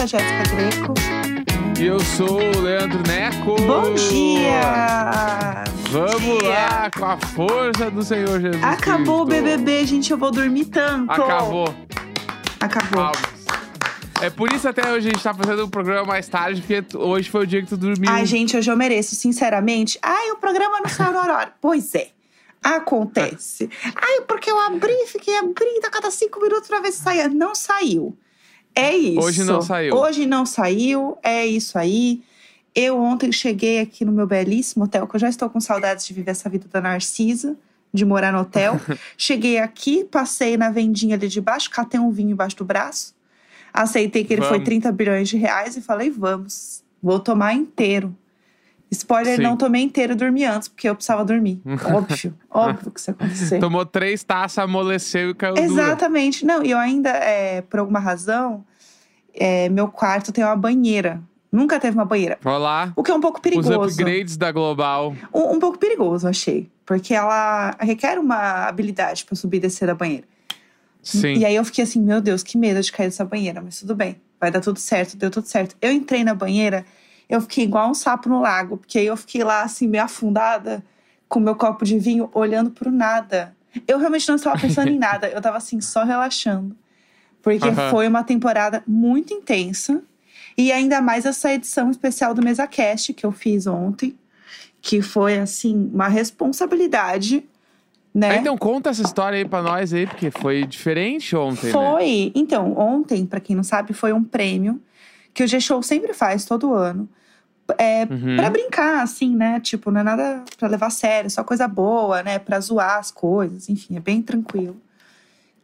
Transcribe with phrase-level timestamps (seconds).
[0.00, 0.06] abril.
[0.06, 0.94] Eu sou a Jéssica Greco.
[1.78, 3.56] E eu sou o Leandro Neco.
[3.62, 5.64] Bom dia!
[5.90, 6.48] Vamos dia.
[6.48, 9.44] lá, com a força do Senhor Jesus Acabou o Cristo.
[9.44, 10.10] BBB, gente.
[10.10, 11.10] Eu vou dormir tanto.
[11.10, 11.74] Acabou.
[12.60, 13.12] Acabou.
[14.22, 17.30] É por isso até hoje a gente tá fazendo o programa mais tarde, porque hoje
[17.30, 18.10] foi o dia que tu dormiu.
[18.10, 19.98] Ai, gente, hoje eu mereço, sinceramente.
[20.02, 21.54] Ai, o programa não saiu na hora.
[21.60, 22.08] Pois é.
[22.62, 23.70] Acontece.
[23.96, 27.28] Ai, porque eu abri, fiquei abrindo a cada cinco minutos pra ver se saía.
[27.28, 28.16] Não saiu.
[28.74, 29.20] É isso.
[29.20, 29.94] Hoje não saiu.
[29.94, 31.18] Hoje não saiu.
[31.22, 32.22] É isso aí.
[32.74, 36.14] Eu ontem cheguei aqui no meu belíssimo hotel, que eu já estou com saudades de
[36.14, 37.56] viver essa vida da Narcisa,
[37.92, 38.80] de morar no hotel.
[39.18, 43.14] cheguei aqui, passei na vendinha ali de baixo, catei um vinho embaixo do braço.
[43.72, 44.64] Aceitei que ele foi Vamos.
[44.64, 46.82] 30 bilhões de reais e falei, vamos.
[47.02, 48.14] Vou tomar inteiro.
[48.90, 49.42] Spoiler, Sim.
[49.42, 51.60] não tomei inteiro, dormi antes, porque eu precisava dormir.
[51.94, 53.58] Óbvio, óbvio que isso ia acontecer.
[53.60, 55.66] Tomou três taças, amoleceu e caiu dura.
[55.66, 56.44] Exatamente.
[56.44, 58.64] Não, e eu ainda, é, por alguma razão,
[59.40, 61.18] é, meu quarto tem uma banheira.
[61.50, 62.38] Nunca teve uma banheira.
[62.42, 63.72] Vai lá, O que é um pouco os perigoso.
[63.72, 65.16] upgrades da Global.
[65.34, 66.70] Um, um pouco perigoso, achei.
[66.84, 70.24] Porque ela requer uma habilidade pra subir e descer da banheira.
[71.02, 71.34] Sim.
[71.38, 73.94] E aí eu fiquei assim, meu Deus, que medo de cair dessa banheira, mas tudo
[73.94, 75.74] bem, vai dar tudo certo, deu tudo certo.
[75.80, 76.84] Eu entrei na banheira,
[77.28, 80.84] eu fiquei igual um sapo no lago, porque aí eu fiquei lá assim, meio afundada,
[81.26, 83.56] com meu copo de vinho, olhando pro nada.
[83.88, 86.76] Eu realmente não estava pensando em nada, eu tava assim, só relaxando.
[87.42, 90.02] Porque foi uma temporada muito intensa.
[90.58, 94.14] E ainda mais essa edição especial do MesaCast que eu fiz ontem,
[94.82, 97.44] que foi assim, uma responsabilidade,
[98.14, 98.30] né?
[98.30, 101.72] Ah, Então conta essa história aí pra nós aí, porque foi diferente ontem, né?
[101.72, 102.32] Foi.
[102.34, 104.80] Então, ontem, pra quem não sabe, foi um prêmio
[105.32, 107.08] que o G-Show sempre faz todo ano.
[107.78, 108.36] É, Uhum.
[108.36, 109.60] Pra brincar, assim, né?
[109.60, 112.38] Tipo, não é nada pra levar a sério, só coisa boa, né?
[112.38, 114.76] Pra zoar as coisas, enfim, é bem tranquilo.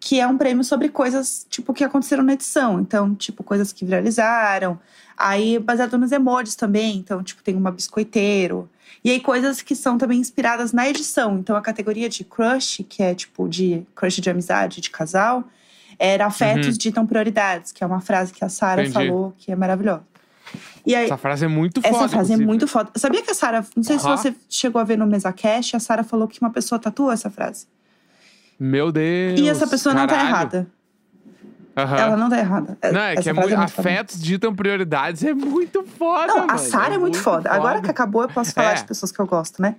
[0.06, 2.78] Que é um prêmio sobre coisas, tipo, que aconteceram na edição.
[2.80, 4.78] Então, tipo, coisas que viralizaram.
[5.16, 6.98] Aí, baseado nos emojis também.
[6.98, 8.70] Então, tipo, tem uma biscoiteiro.
[9.02, 11.36] E aí, coisas que são também inspiradas na edição.
[11.40, 15.42] Então, a categoria de crush, que é, tipo, de crush de amizade, de casal,
[15.98, 18.92] era afetos ditam prioridades, que é uma frase que a Sara Uhum.
[18.92, 20.04] Falou, que é maravilhosa.
[20.86, 22.46] E aí, Essa frase é muito foda, essa frase é inclusive.
[22.46, 22.90] muito foda.
[22.94, 24.16] Sabia que a Sara, não sei se Aham.
[24.16, 27.66] você chegou a ver no MesaCast, a Sara falou que uma pessoa tatuou essa frase.
[28.58, 29.38] Meu Deus.
[29.40, 30.28] e essa pessoa não tá caralho.
[30.28, 30.66] errada.
[31.78, 31.96] Aham.
[31.98, 32.78] Ela não tá errada.
[32.90, 33.88] Não, é Essa que é frase muito, foda.
[33.90, 36.58] afetos ditam prioridades, é muito foda, Não, a mano.
[36.58, 37.50] Sara é, muito foda.
[37.50, 38.74] Agora que acabou, eu posso falar É.
[38.76, 39.76] de pessoas que eu gosto, né?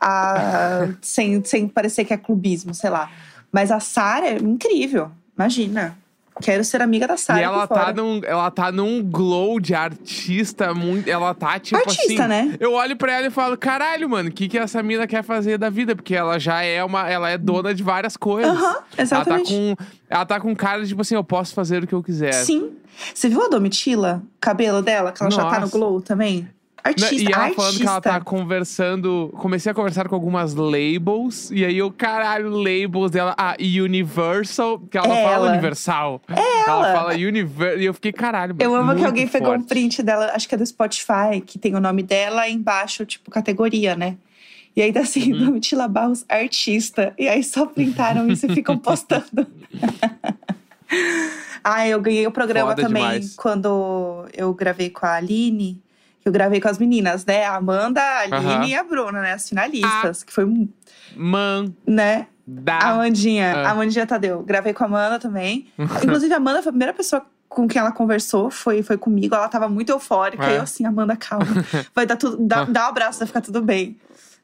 [0.00, 3.08] Ah, sem, sem parecer que é clubismo, sei lá.
[3.52, 5.08] Mas a Sara é incrível.
[5.38, 5.96] Imagina.
[6.42, 7.40] Quero ser amiga da Sara.
[7.40, 7.86] E ela fora.
[7.86, 11.08] tá, num, ela tá num glow de artista muito.
[11.08, 12.28] Ela tá tipo Artista, assim.
[12.28, 12.56] né?
[12.60, 15.56] Eu olho pra ela e falo, caralho, mano, o que, que essa mina quer fazer
[15.58, 15.96] da vida?
[15.96, 17.08] Porque ela já é uma.
[17.08, 18.50] Ela é dona de várias coisas.
[18.52, 19.52] Aham, Ela tá exatamente.
[19.52, 19.76] com.
[20.10, 22.32] Ela tá com cara de, tipo assim, eu posso fazer o que eu quiser.
[22.32, 22.72] Sim.
[23.14, 24.22] Você viu a Domitila?
[24.40, 25.78] Cabelo dela, que ela já tá no Nossa.
[25.78, 26.48] glow também?
[26.86, 27.62] Artista, E ela artista.
[27.62, 29.30] falando que ela tá conversando.
[29.38, 31.50] Comecei a conversar com algumas labels.
[31.50, 33.34] E aí eu, caralho, labels dela.
[33.36, 34.78] Ah, Universal.
[34.90, 35.50] Que ela É fala ela.
[35.52, 36.22] Universal.
[36.28, 36.32] É
[36.68, 36.92] Ela ela.
[36.98, 37.78] fala Universal.
[37.78, 38.54] E eu fiquei, caralho.
[38.58, 39.68] Eu amo que alguém pegou um forte.
[39.68, 43.96] print dela, acho que é do Spotify, que tem o nome dela embaixo, tipo, categoria,
[43.96, 44.16] né?
[44.74, 45.38] E aí tá assim, Uhum.
[45.46, 47.14] Domitila Barros, artista.
[47.18, 49.46] E aí só printaram isso e ficam postando.
[51.64, 53.34] ah, eu ganhei o programa Foda também demais.
[53.34, 55.80] quando eu gravei com a Aline.
[56.26, 57.44] Eu gravei com as meninas, né?
[57.44, 58.52] A Amanda, a Aline.
[58.52, 58.66] Ah.
[58.66, 59.32] e a Bruna, né?
[59.32, 60.22] As finalistas.
[60.24, 60.44] Que foi,
[61.16, 62.26] Man, né?
[62.46, 62.78] dá.
[62.78, 63.68] A Amandinha, Ah.
[63.68, 64.42] a Amandinha Tadeu.
[64.42, 65.66] Gravei com a Amanda também.
[65.78, 69.34] Inclusive, a Amanda foi a primeira pessoa com quem ela conversou, foi, foi comigo.
[69.34, 70.44] Ela tava muito eufórica.
[70.44, 70.52] É.
[70.52, 71.46] E eu assim, Amanda, calma.
[71.94, 72.36] Vai dar tudo.
[72.44, 73.96] Dá, dá um abraço, vai ficar tudo bem.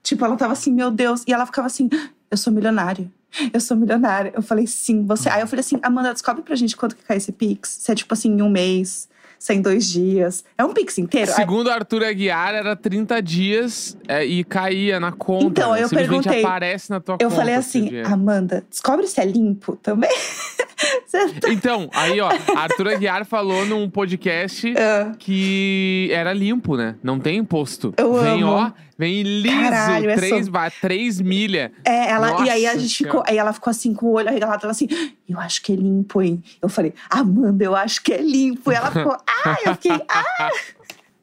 [0.02, 1.22] Tipo, ela tava assim, meu Deus.
[1.26, 1.90] E ela ficava assim,
[2.30, 3.10] eu sou milionária.
[3.52, 4.32] Eu sou milionária.
[4.34, 5.28] Eu falei, sim, você.
[5.28, 7.68] Aí eu falei assim, Amanda, descobre pra gente quanto que cai esse Pix.
[7.80, 9.08] Se é tipo assim, em um mês,
[9.42, 10.44] se é em dois dias.
[10.56, 11.28] É um Pix inteiro.
[11.28, 15.46] Aí- Segundo Arthur Aguiar, era 30 dias é, e caía na conta.
[15.46, 15.82] Então, né?
[15.82, 16.44] eu perguntei.
[16.44, 17.40] aparece na tua eu conta.
[17.40, 18.00] falei esse assim.
[18.02, 20.10] Amanda, descobre se é limpo também.
[21.12, 25.12] Tá- Então, aí, ó, Arthur Aguiar falou num podcast Ah.
[25.18, 26.96] que era limpo, né?
[27.02, 27.92] Não tem imposto.
[27.98, 28.52] Eu vem, amo.
[28.52, 31.70] ó, vem liso, Caralho, é três, só- ba- três milha.
[31.84, 34.28] É, ela, e aí a Nossa gente ficou, aí ela ficou assim com o olho
[34.28, 34.88] arregalado, ela assim,
[35.28, 36.42] eu acho que é limpo, hein?
[36.62, 38.72] Eu falei, Amanda, eu acho que é limpo.
[38.72, 39.12] E ela ficou,
[39.44, 40.48] ah, eu fiquei, ah!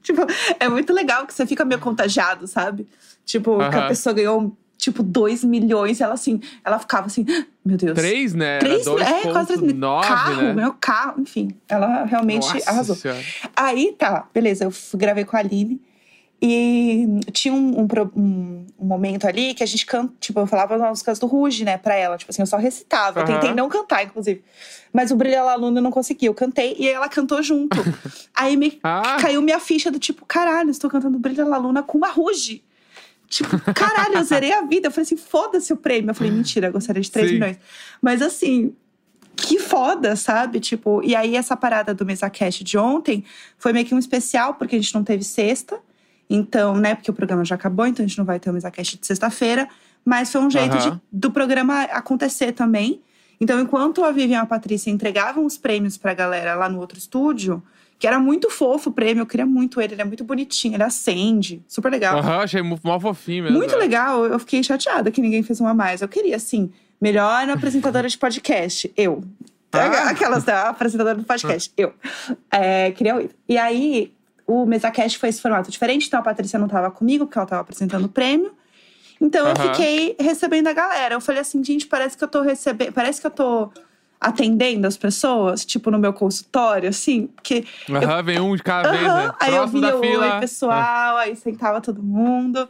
[0.04, 0.22] tipo,
[0.60, 2.88] é muito legal que você fica meio contagiado, sabe?
[3.26, 7.26] Tipo, que a pessoa ganhou, tipo, 2 milhões, e ela assim, ela ficava assim,
[7.64, 7.94] meu Deus.
[8.00, 8.58] Três, né?
[8.60, 9.76] Três, era é, quase três mil.
[9.76, 10.54] 2,9, Carro, né?
[10.54, 11.50] meu carro, enfim.
[11.68, 12.96] Ela realmente Nossa arrasou.
[12.96, 13.22] Senhora.
[13.56, 15.80] Aí tá, beleza, eu gravei com a Aline.
[16.42, 20.82] E tinha um, um, um- momento ali que a gente canta, tipo, eu falava as
[20.82, 22.18] músicas do Ruge, né, pra ela.
[22.18, 23.20] Tipo assim, eu só recitava.
[23.20, 23.34] Eu Aham.
[23.34, 24.42] tentei não cantar, inclusive.
[24.94, 26.28] Mas o Brilha La Luna eu não consegui.
[26.28, 27.78] Eu cantei e ela cantou junto.
[28.34, 31.98] Aí me Ah, caiu minha ficha do tipo, caralho, estou cantando Brilha La Luna com
[31.98, 32.64] uma Ruge.
[33.30, 34.88] Tipo, caralho, eu zerei a vida.
[34.88, 36.10] Eu falei assim, foda-se o prêmio.
[36.10, 37.34] Eu falei, mentira, eu gostaria de 3 Sim.
[37.36, 37.58] milhões.
[38.02, 38.74] Mas assim,
[39.36, 40.60] que foda, sabe?
[40.60, 43.24] Tipo, e aí essa parada do Mesa Cash de ontem
[43.58, 45.80] foi meio que um especial, porque a gente não teve sexta.
[46.30, 48.70] Então, né, porque o programa já acabou, então a gente não vai ter o Mesa
[48.70, 49.68] Cash de sexta-feira.
[50.04, 53.02] Mas foi um jeito de- do programa acontecer também.
[53.42, 56.98] Então, enquanto a Vivian e a Patrícia entregavam os prêmios pra galera lá no outro
[56.98, 57.62] estúdio,
[58.00, 60.84] que era muito fofo o prêmio, eu queria muito ele, ele é muito bonitinho, ele
[60.84, 62.18] acende, super legal.
[62.18, 63.58] aham, achei mu- mó fofinho mesmo.
[63.58, 63.78] Muito é.
[63.78, 66.02] legal, eu fiquei chateada que ninguém fez um a mais.
[66.02, 69.22] Eu queria, assim, melhor apresentadora de podcast, eu.
[69.72, 70.10] Ah.
[70.10, 71.94] Aquelas da apresentadora do podcast, eu.
[72.50, 73.32] É, queria ouvir.
[73.48, 74.12] E aí,
[74.48, 77.62] o MesaCast foi esse formato diferente, então a Patrícia não tava comigo, porque ela tava
[77.62, 78.52] apresentando o prêmio.
[79.22, 79.74] Então eu Aham.
[79.74, 81.14] fiquei recebendo a galera.
[81.16, 82.94] Eu falei assim, gente, parece que eu tô recebendo.
[82.94, 83.70] Parece que eu tô
[84.20, 89.04] atendendo as pessoas, tipo, no meu consultório, assim, porque Aham, vem um de cada vez,
[89.04, 89.32] né?
[89.40, 90.26] Aí eu via da fila.
[90.28, 90.34] Ah.
[90.36, 92.68] oi, pessoal, aí sentava todo mundo.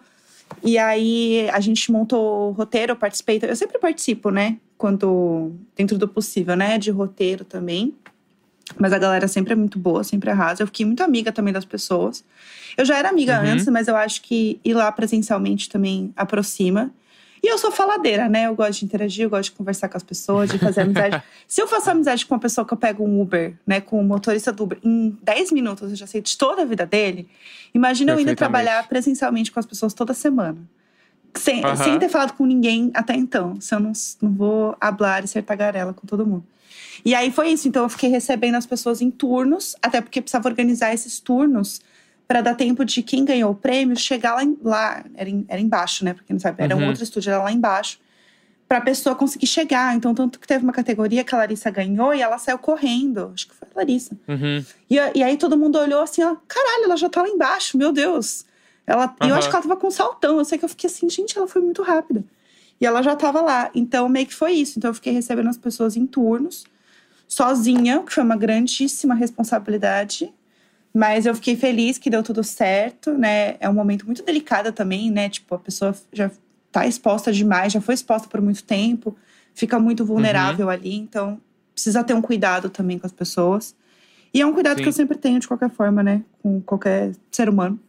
[0.63, 3.40] E aí a gente montou o roteiro, eu participei.
[3.42, 4.57] Eu sempre participo, né?
[4.78, 5.54] Quando.
[5.75, 6.78] Dentro do possível, né?
[6.78, 7.94] De roteiro também.
[8.78, 10.62] Mas a galera sempre é muito boa, sempre arrasa.
[10.63, 12.24] Eu fiquei muito amiga também das pessoas.
[12.78, 13.52] Eu já era amiga Uhum.
[13.52, 16.92] antes, mas eu acho que ir lá presencialmente também aproxima.
[17.42, 18.48] E eu sou faladeira, né?
[18.48, 21.24] Eu gosto de interagir, eu gosto de conversar com as pessoas, de fazer amizade.
[21.48, 23.80] Se eu faço amizade com uma pessoa que eu pego um Uber, né?
[23.80, 26.86] Com o motorista do Uber, em 10 minutos eu já sei de toda a vida
[26.86, 27.28] dele.
[27.74, 30.58] Imagina eu indo trabalhar presencialmente com as pessoas toda semana.
[31.36, 31.76] Sem, Aham.
[31.76, 33.60] sem ter falado com ninguém até então.
[33.62, 33.92] Se eu não,
[34.22, 36.44] não vou hablar e ser tagarela com todo mundo.
[37.06, 37.68] E aí foi isso.
[37.68, 41.82] Então eu fiquei recebendo as pessoas em turnos, até porque precisava organizar esses turnos
[42.30, 45.60] para dar tempo de quem ganhou o prêmio chegar lá, em- lá era, em- era
[45.60, 46.14] embaixo, né?
[46.14, 46.90] Porque não sabe, era um Uhum.
[46.90, 47.98] outro estúdio, era lá embaixo.
[48.68, 49.96] Pra pessoa conseguir chegar.
[49.96, 53.31] Então, tanto que teve uma categoria que a Larissa ganhou e ela saiu correndo.
[53.34, 54.16] Acho que foi a Larissa.
[54.28, 54.64] Uhum.
[54.88, 57.76] E, a- e aí todo mundo olhou assim, ó, caralho, ela já tá lá embaixo,
[57.76, 58.46] meu Deus.
[58.86, 60.38] Ela, E eu acho que ela tava com um saltão.
[60.38, 62.24] Eu sei que eu fiquei assim, gente, ela foi muito rápida.
[62.80, 63.72] E ela já tava lá.
[63.74, 64.78] Então, meio que foi isso.
[64.78, 66.64] Então, eu fiquei recebendo as pessoas em turnos,
[67.28, 70.31] sozinha, que foi uma grandíssima responsabilidade.
[70.94, 73.56] Mas eu fiquei feliz que deu tudo certo, né?
[73.60, 75.30] É um momento muito delicado também, né?
[75.30, 76.32] Tipo, a pessoa já
[76.72, 79.16] tá exposta demais, já foi exposta por muito tempo,
[79.54, 80.72] fica muito vulnerável Uhum.
[80.72, 80.96] ali.
[80.96, 81.40] Então,
[81.74, 83.76] precisa ter um cuidado também com as pessoas.
[84.34, 84.84] E é um cuidado Sim.
[84.84, 86.24] que eu sempre tenho de qualquer forma, né?
[86.42, 87.80] Com qualquer ser humano.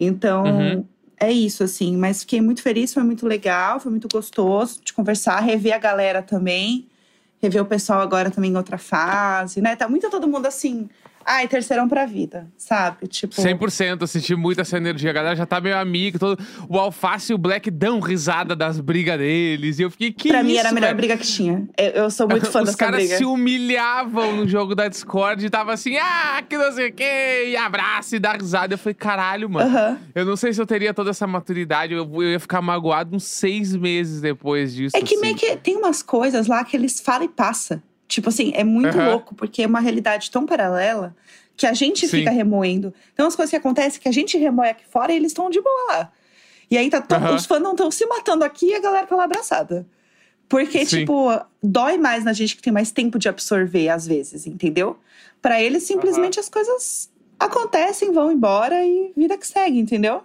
[0.00, 0.84] Então, Uhum.
[1.18, 1.96] é isso, assim.
[1.96, 6.22] Mas fiquei muito feliz, foi muito legal, foi muito gostoso de conversar, rever a galera
[6.22, 6.86] também.
[7.40, 9.76] Rever o pessoal agora também em outra fase, né?
[9.76, 10.88] Tá muito todo mundo assim.
[11.30, 13.06] Ai, terceirão pra vida, sabe?
[13.06, 13.34] Tipo.
[13.34, 15.10] 100%, eu senti muito essa energia.
[15.10, 16.18] A galera já tá meio amiga.
[16.18, 16.42] Todo...
[16.70, 19.78] O Alface e o Black dão risada das brigas deles.
[19.78, 20.96] E eu fiquei, que pra mim isso, era a melhor velho?
[20.96, 21.68] briga que tinha.
[21.76, 23.18] Eu, eu sou muito fã Os dessa caras briga.
[23.18, 27.48] se humilhavam no jogo da Discord e tava assim, ah, que não sei o quê,
[27.48, 28.72] e abraça e dá risada.
[28.72, 29.68] Eu falei, caralho, mano.
[29.68, 29.98] Aham.
[30.14, 31.92] Eu não sei se eu teria toda essa maturidade.
[31.92, 34.96] Eu, eu ia ficar magoado uns seis meses depois disso.
[34.96, 35.20] É que assim.
[35.20, 37.82] meio que tem umas coisas lá que eles falam e passa.
[38.08, 39.10] Tipo assim, é muito Aham.
[39.10, 41.14] louco, porque é uma realidade tão paralela
[41.56, 42.18] que a gente Sim.
[42.18, 42.92] fica remoendo.
[43.12, 45.60] Então as coisas que acontecem que a gente remoe aqui fora e eles estão de
[45.60, 46.12] boa lá.
[46.70, 47.34] E aí tá Aham.
[47.36, 49.86] os fãs não estão se matando aqui e a galera tá lá abraçada.
[50.48, 51.00] Porque, Sim.
[51.00, 51.28] tipo,
[51.62, 54.98] dói mais na gente que tem mais tempo de absorver, às vezes, entendeu?
[55.42, 60.22] Pra eles, simplesmente as coisas acontecem, vão embora e vida que segue, entendeu?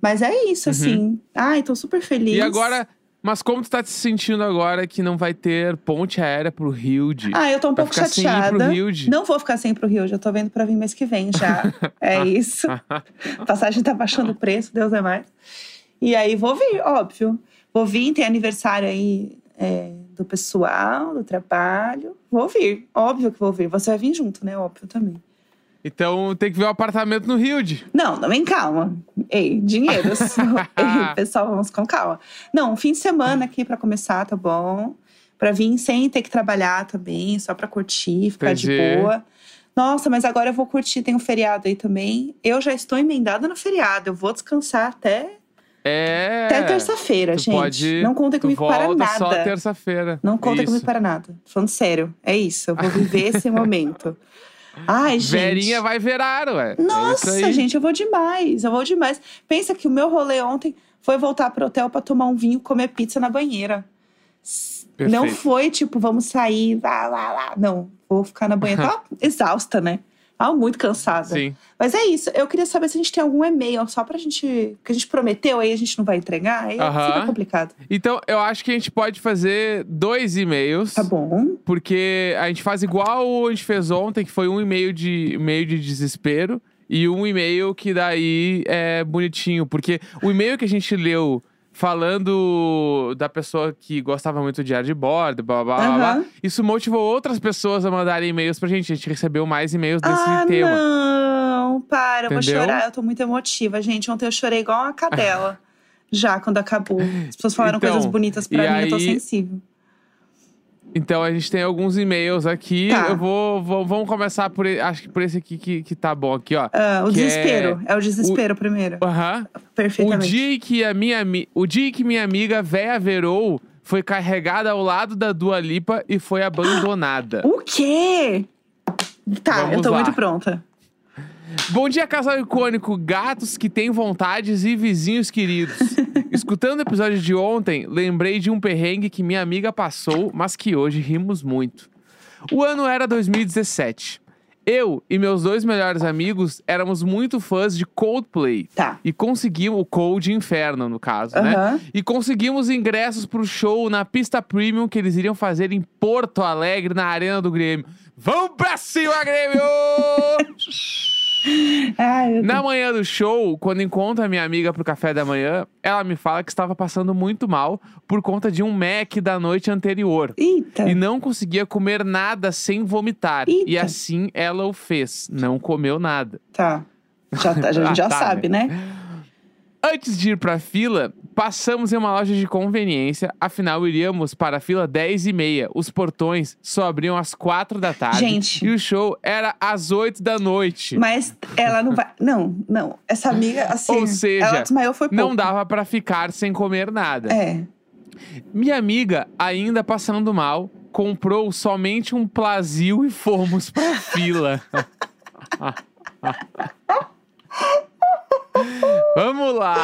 [0.00, 0.74] Mas é isso, Uhum.
[0.74, 1.20] assim.
[1.34, 2.36] Ai, tô super feliz.
[2.36, 2.86] E agora,
[3.22, 7.12] mas como tu tá te sentindo agora que não vai ter ponte aérea pro Rio
[7.12, 7.30] de.
[7.34, 8.70] Ah, eu tô um Vai pouco chateada.
[8.70, 11.04] De- Não vou ficar sem ir pro Rio, já tô vendo pra vir mês que
[11.04, 11.62] vem já.
[12.00, 12.66] é isso.
[12.70, 13.02] A
[13.46, 15.26] passagem tá baixando o preço, Deus é mais.
[16.00, 17.38] E aí vou vir, óbvio.
[17.72, 22.16] Vou vir, tem aniversário aí é, do pessoal, do trabalho.
[22.30, 23.68] Vou vir, óbvio que vou vir.
[23.68, 24.56] Você vai vir junto, né?
[24.56, 25.14] Óbvio também.
[25.82, 27.86] Então tem que ver o apartamento no Rio de.
[27.92, 28.94] Não, também calma.
[29.30, 30.18] Ei, dinheiros.
[30.76, 32.20] Ei, pessoal, vamos com calma.
[32.52, 34.94] Não, um fim de semana aqui pra começar, tá bom?
[35.38, 39.00] Pra vir sem ter que trabalhar também, só pra curtir, ficar de Entendi.
[39.00, 39.24] boa.
[39.74, 42.34] Nossa, mas agora eu vou curtir, tem um feriado aí também.
[42.44, 45.30] Eu já estou emendada no feriado, eu vou descansar até,
[45.82, 46.44] É.
[46.46, 47.54] até terça-feira, gente.
[47.54, 49.16] pode- Não contem tu comigo para nada.
[49.18, 50.20] só terça-feira.
[50.22, 50.72] Não contem Isso.
[50.72, 51.34] comigo para nada.
[51.46, 52.70] Falando sério, é isso.
[52.72, 54.14] Eu vou viver esse momento.
[54.86, 55.30] Ai, gente.
[55.30, 56.76] Verinha vai virar, ué.
[56.78, 57.52] É Nossa, aí.
[57.52, 59.20] gente, eu vou demais, eu vou demais.
[59.48, 62.88] Pensa que o meu rolê ontem foi voltar pro hotel pra tomar um vinho, comer
[62.88, 63.84] pizza na banheira.
[64.96, 65.10] Perfeito.
[65.10, 67.52] Não foi tipo, vamos sair, lá, lá, lá.
[67.56, 68.82] Não, vou ficar na banheira.
[68.82, 70.00] Tava exausta, né?
[70.42, 71.34] Ah, muito cansada.
[71.34, 71.54] Sim.
[71.78, 72.30] Mas é isso.
[72.30, 74.74] Eu queria saber se a gente tem algum e-mail só pra gente.
[74.82, 76.64] Que a gente prometeu, aí a gente não vai entregar.
[76.64, 77.06] Aí Aham.
[77.12, 77.74] fica complicado.
[77.90, 80.94] Então, eu acho que a gente pode fazer dois e-mails.
[80.94, 81.56] Tá bom.
[81.62, 85.66] Porque a gente faz igual a gente fez ontem, que foi um e-mail de, e-mail
[85.66, 86.58] de desespero.
[86.88, 89.66] E um e-mail que daí é bonitinho.
[89.66, 91.42] Porque o e-mail que a gente leu
[91.80, 96.24] falando da pessoa que gostava muito de ar de bordo, blá blá blá, blá, blá,
[96.42, 98.92] isso motivou outras pessoas a mandarem e-mails pra gente.
[98.92, 100.70] A gente recebeu mais e-mails desse ah, tema.
[100.70, 101.80] não.
[101.80, 102.60] Para, eu vou Entendeu?
[102.60, 102.84] chorar.
[102.84, 104.10] Eu tô muito emotiva, gente.
[104.10, 105.58] Ontem eu chorei igual uma cadela.
[106.12, 107.00] já, quando acabou.
[107.00, 109.58] As pessoas falaram Então, coisas bonitas pra mim, eu tô aí- sensível.
[110.94, 112.88] Então a gente tem alguns e-mails aqui.
[112.90, 113.08] Tá.
[113.10, 114.66] Eu vou, vou- Vamos começar por.
[114.66, 116.68] Acho que por esse aqui que, que tá bom aqui, ó.
[116.72, 117.80] Ah, o que é- desespero.
[117.86, 117.96] É...
[117.96, 118.98] o desespero primeiro.
[119.02, 119.46] Aham.
[119.54, 120.28] O Perfeitamente.
[120.30, 121.18] dia em que a minha,
[121.54, 126.18] o dia que minha amiga véia Verou foi carregada ao lado da Dua Lipa e
[126.18, 127.42] foi abandonada.
[127.46, 128.44] O quê?
[129.44, 129.96] Tá, Vamos eu tô lá.
[129.96, 130.62] muito pronta.
[131.70, 135.76] Bom dia, casal icônico, gatos que têm vontades e vizinhos queridos.
[136.40, 140.74] Escutando o episódio de ontem, lembrei de um perrengue que minha amiga passou, mas que
[140.74, 141.90] hoje rimos muito.
[142.50, 144.22] O ano era 2017.
[144.64, 148.70] Eu e meus dois melhores amigos éramos muito fãs de Coldplay.
[148.74, 148.98] Tá.
[149.04, 151.54] E conseguimos o Cold Inferno, no caso, né?
[151.54, 151.80] Aham.
[151.92, 156.94] E conseguimos ingressos pro show na pista premium que eles iriam fazer em Porto Alegre,
[156.94, 157.84] na Arena do Grêmio.
[158.16, 159.60] Vamos pra cima, Grêmio!
[161.96, 166.04] Ai, na manhã do show, quando encontro a minha amiga pro café da manhã, ela
[166.04, 170.34] me fala que estava passando muito mal por conta de um Mac da noite anterior.
[170.36, 170.88] Eita.
[170.88, 173.48] E não conseguia comer nada sem vomitar.
[173.48, 173.70] Eita.
[173.70, 175.28] E assim ela o fez.
[175.32, 176.40] Não comeu nada.
[176.52, 176.84] Tá.
[177.32, 178.68] Já, tá- a gente Ah, já tá, sabe, né?
[179.82, 184.60] Antes de ir pra fila, passamos em uma loja de conveniência, afinal iríamos para a
[184.60, 185.70] fila 10 e meia.
[185.74, 188.18] Os portões só abriam às 4 da tarde.
[188.18, 188.64] Gente.
[188.64, 190.98] E o show era às 8 da noite.
[190.98, 192.08] Mas ela não vai.
[192.20, 192.98] Não, não.
[193.08, 193.92] Essa amiga, assim.
[193.92, 195.22] Ou seja, ela desmaiou foi pouco.
[195.22, 197.32] Não dava pra ficar sem comer nada.
[197.32, 197.64] É.
[198.52, 204.60] Minha amiga, ainda passando mal, comprou somente um plazio e fomos pra fila.
[209.16, 209.76] Vamos lá.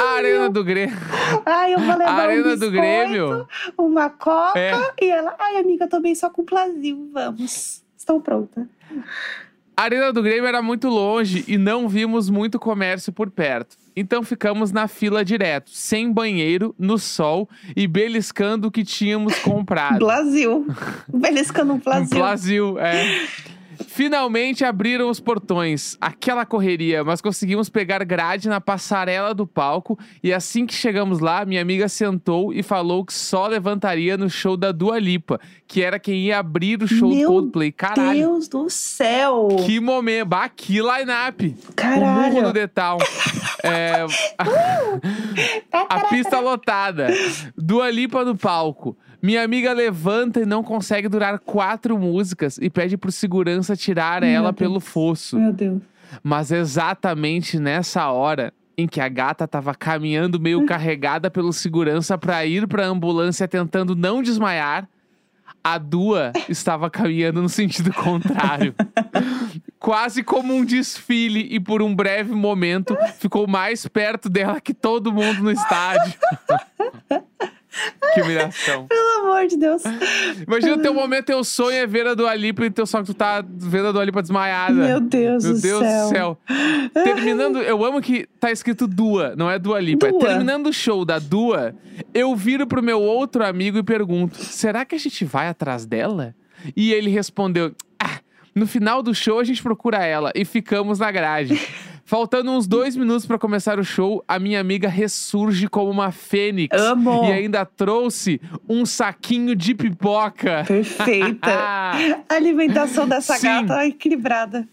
[0.00, 0.96] A Arena do Grêmio.
[1.44, 3.48] Ai, eu vou levar A Arena um do Grêmio.
[3.76, 4.58] uma coca.
[4.58, 4.72] É.
[5.00, 7.10] E ela, ai, amiga, eu tô bem só com Brasil.
[7.12, 7.82] Vamos.
[7.96, 8.68] Estou pronta.
[9.76, 13.76] A Arena do Grêmio era muito longe e não vimos muito comércio por perto.
[13.96, 19.98] Então ficamos na fila direto, sem banheiro, no sol e beliscando o que tínhamos comprado.
[19.98, 20.66] Brasil.
[21.08, 22.18] Beliscando um Um Brasil.
[22.18, 23.26] Brasil, é.
[23.92, 25.96] Finalmente abriram os portões.
[26.00, 29.98] Aquela correria, mas conseguimos pegar grade na passarela do palco.
[30.22, 34.56] E assim que chegamos lá, minha amiga sentou e falou que só levantaria no show
[34.56, 37.72] da Dua Lipa, que era quem ia abrir o show do Meu Coldplay.
[37.72, 38.20] Caralho.
[38.20, 39.48] Deus do céu.
[39.66, 40.28] Que momento.
[40.28, 41.56] Bah, que line-up.
[41.68, 42.32] O Caralho.
[42.32, 42.98] murro no The Town.
[43.64, 44.06] É,
[45.72, 47.08] a pista lotada.
[47.56, 48.96] Dua Lipa no palco.
[49.22, 54.30] Minha amiga levanta e não consegue durar quatro músicas e pede pro segurança tirar Meu
[54.30, 54.58] ela Deus.
[54.58, 55.38] pelo fosso.
[55.38, 55.82] Meu Deus.
[56.22, 62.44] Mas exatamente nessa hora em que a gata tava caminhando meio carregada pelo segurança pra
[62.46, 64.88] ir pra ambulância tentando não desmaiar,
[65.62, 68.74] a Dua estava caminhando no sentido contrário.
[69.78, 75.12] Quase como um desfile e por um breve momento ficou mais perto dela que todo
[75.12, 76.14] mundo no estádio.
[78.14, 78.86] que humilhação.
[78.86, 79.82] Pelo amor de Deus.
[80.46, 83.12] Imagina o teu momento, teu sonho é ver a Dua Lipa e teu sonho que
[83.12, 84.72] tu tá vendo a Dua Lipa desmaiada.
[84.72, 86.04] Meu Deus Meu do Deus céu.
[86.04, 86.38] do céu.
[87.04, 90.08] Terminando, eu amo que tá escrito Dua, não é Dua Lipa.
[90.08, 90.20] É Dua.
[90.20, 91.74] Terminando o show da Dua,
[92.12, 96.34] eu viro pro meu outro amigo e pergunto: será que a gente vai atrás dela?
[96.76, 98.20] E ele respondeu: ah,
[98.54, 101.60] no final do show a gente procura ela e ficamos na grade.
[102.10, 106.76] Faltando uns dois minutos pra começar o show, a minha amiga ressurge como uma fênix.
[106.76, 107.22] Amo.
[107.26, 110.64] E ainda trouxe um saquinho de pipoca.
[110.66, 111.48] Perfeita.
[111.48, 111.94] A
[112.34, 113.46] alimentação dessa Sim.
[113.46, 114.68] gata é equilibrada.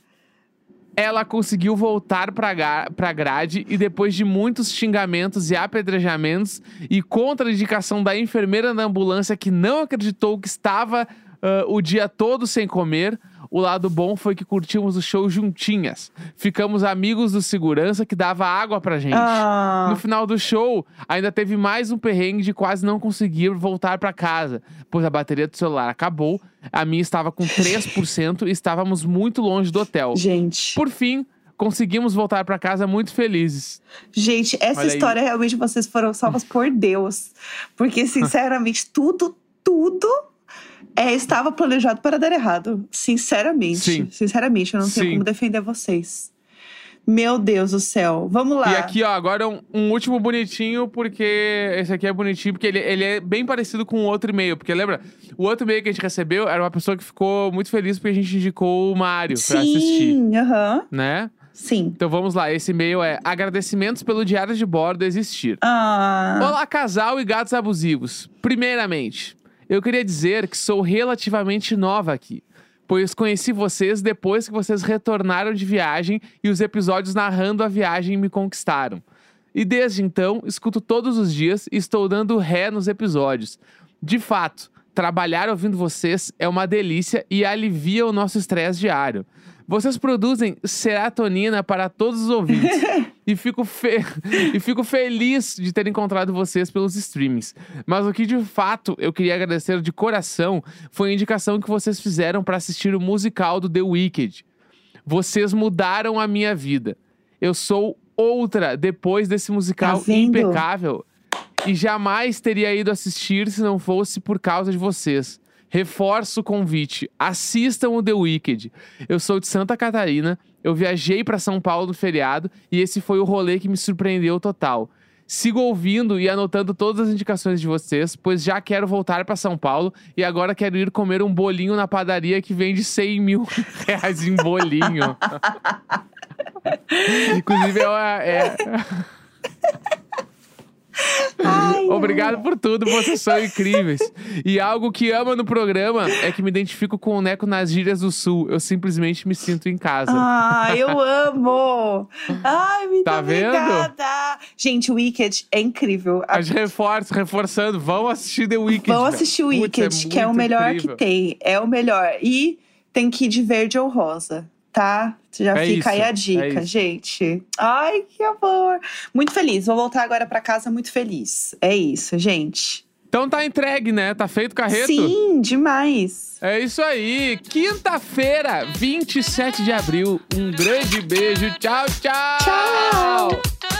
[0.95, 7.49] Ela conseguiu voltar pra, pra grade e depois de muitos xingamentos e apedrejamentos e contra
[7.49, 11.07] a indicação da enfermeira da ambulância que não acreditou que estava
[11.41, 16.11] ah, o dia todo sem comer, o lado bom foi que curtimos o show juntinhas.
[16.35, 19.15] Ficamos amigos do segurança que dava água pra gente.
[19.15, 23.97] Ah, No final do show, ainda teve mais um perrengue de quase não conseguir voltar
[23.97, 24.61] pra casa,
[24.91, 26.39] pois a bateria do celular acabou,
[26.71, 30.13] a minha estava com 3% e estávamos muito longe do hotel.
[30.15, 30.73] gente.
[30.75, 31.25] Por fim,
[31.55, 33.81] conseguimos voltar pra casa muito felizes.
[34.11, 34.95] Gente, essa Olha aí.
[34.95, 37.31] história realmente vocês foram salvas por Deus.
[37.75, 40.07] Porque, sinceramente, tudo, tudo
[40.97, 42.83] É, estava planejado para dar errado.
[42.89, 43.77] Sinceramente.
[43.77, 44.07] Sim.
[44.09, 45.01] Sinceramente, eu não Sim.
[45.01, 46.31] tenho como defender vocês.
[47.05, 48.27] Meu Deus do céu.
[48.29, 48.71] Vamos lá.
[48.71, 52.79] E aqui, ó, agora um, um último bonitinho, porque esse aqui é bonitinho, porque ele,
[52.79, 54.57] ele é bem parecido com o outro e-mail.
[54.57, 54.99] Porque lembra,
[55.37, 58.09] o outro e-mail que a gente recebeu era uma pessoa que ficou muito feliz porque
[58.09, 60.83] a gente indicou o Mário pra assistir, Sim, aham.
[60.91, 61.29] né?
[61.53, 61.93] Sim.
[61.95, 65.57] Então vamos lá, esse e-mail é agradecimentos pelo diário de bordo existir.
[65.61, 66.39] Ah.
[66.41, 68.29] Olá, casal e gatos abusivos.
[68.41, 69.37] Primeiramente,
[69.69, 72.43] eu queria dizer que sou relativamente nova aqui,
[72.87, 78.15] pois conheci vocês depois que vocês retornaram de viagem e os episódios narrando a viagem
[78.17, 79.01] me conquistaram.
[79.53, 83.59] E desde então, escuto todos os dias e estou dando ré nos episódios.
[84.01, 89.25] De fato, trabalhar ouvindo vocês é uma delícia e alivia o nosso estresse diário.
[89.67, 92.71] Vocês produzem serotonina para todos os ouvintes.
[93.27, 94.05] e, fico fe-
[94.53, 97.53] e fico feliz de ter encontrado vocês pelos streamings.
[97.85, 101.99] Mas o que de fato eu queria agradecer de coração foi a indicação que vocês
[101.99, 104.45] fizeram para assistir o musical do The Wicked.
[105.05, 106.97] Vocês mudaram a minha vida.
[107.41, 111.05] Eu sou outra depois desse musical Tá impecável
[111.65, 115.39] e jamais teria ido assistir se não fosse por causa de vocês.
[115.69, 117.09] Reforço o convite.
[117.19, 118.71] Assistam o The Wicked.
[119.07, 120.37] Eu sou de Santa Catarina.
[120.63, 124.39] Eu viajei para São Paulo no feriado e esse foi o rolê que me surpreendeu
[124.39, 124.89] total.
[125.29, 129.57] Sigo ouvindo e anotando todas as indicações de vocês, pois já quero voltar para São
[129.57, 133.45] Paulo e agora quero ir comer um bolinho na padaria que vende 100 mil
[133.85, 135.17] reais em bolinho.
[137.37, 138.55] Inclusive, é, uma- é-
[141.57, 143.99] Ai, Obrigado por tudo, vocês são incríveis.
[144.45, 148.01] E algo que ama no programa é que me identifico com o Neco nas gírias
[148.01, 148.47] do Sul.
[148.49, 150.11] Eu simplesmente me sinto em casa.
[150.13, 152.09] Ah, eu amo!
[152.43, 153.47] Ai, muito Tá vendo?
[153.55, 154.39] obrigada!
[154.55, 156.23] Gente, o Wicked é incrível.
[156.27, 158.87] A- gente reforça, reforçando, vão assistir The Wicked.
[158.91, 160.95] Vão assistir o Putz, Wicked, que é o melhor incrível.
[160.97, 161.37] que tem.
[161.41, 162.09] É o melhor.
[162.21, 162.59] E
[162.93, 165.17] tem que ir de verde ou rosa, tá?
[165.39, 166.67] Já É fica aí isso, a é dica, isso.
[166.67, 167.43] gente.
[167.57, 168.79] Ai, que amor!
[169.13, 169.65] Muito feliz.
[169.65, 171.55] Vou voltar agora pra casa muito feliz.
[171.61, 172.85] É isso, gente.
[173.09, 174.13] Então tá entregue, né?
[174.13, 174.87] Tá feito o carreto?
[174.87, 176.37] Sim, demais.
[176.41, 177.37] É isso aí.
[177.49, 180.19] Quinta-feira, 27 de abril.
[180.35, 181.49] Um grande beijo.
[181.59, 182.37] Tchau, tchau.
[183.31, 183.76] Tchau.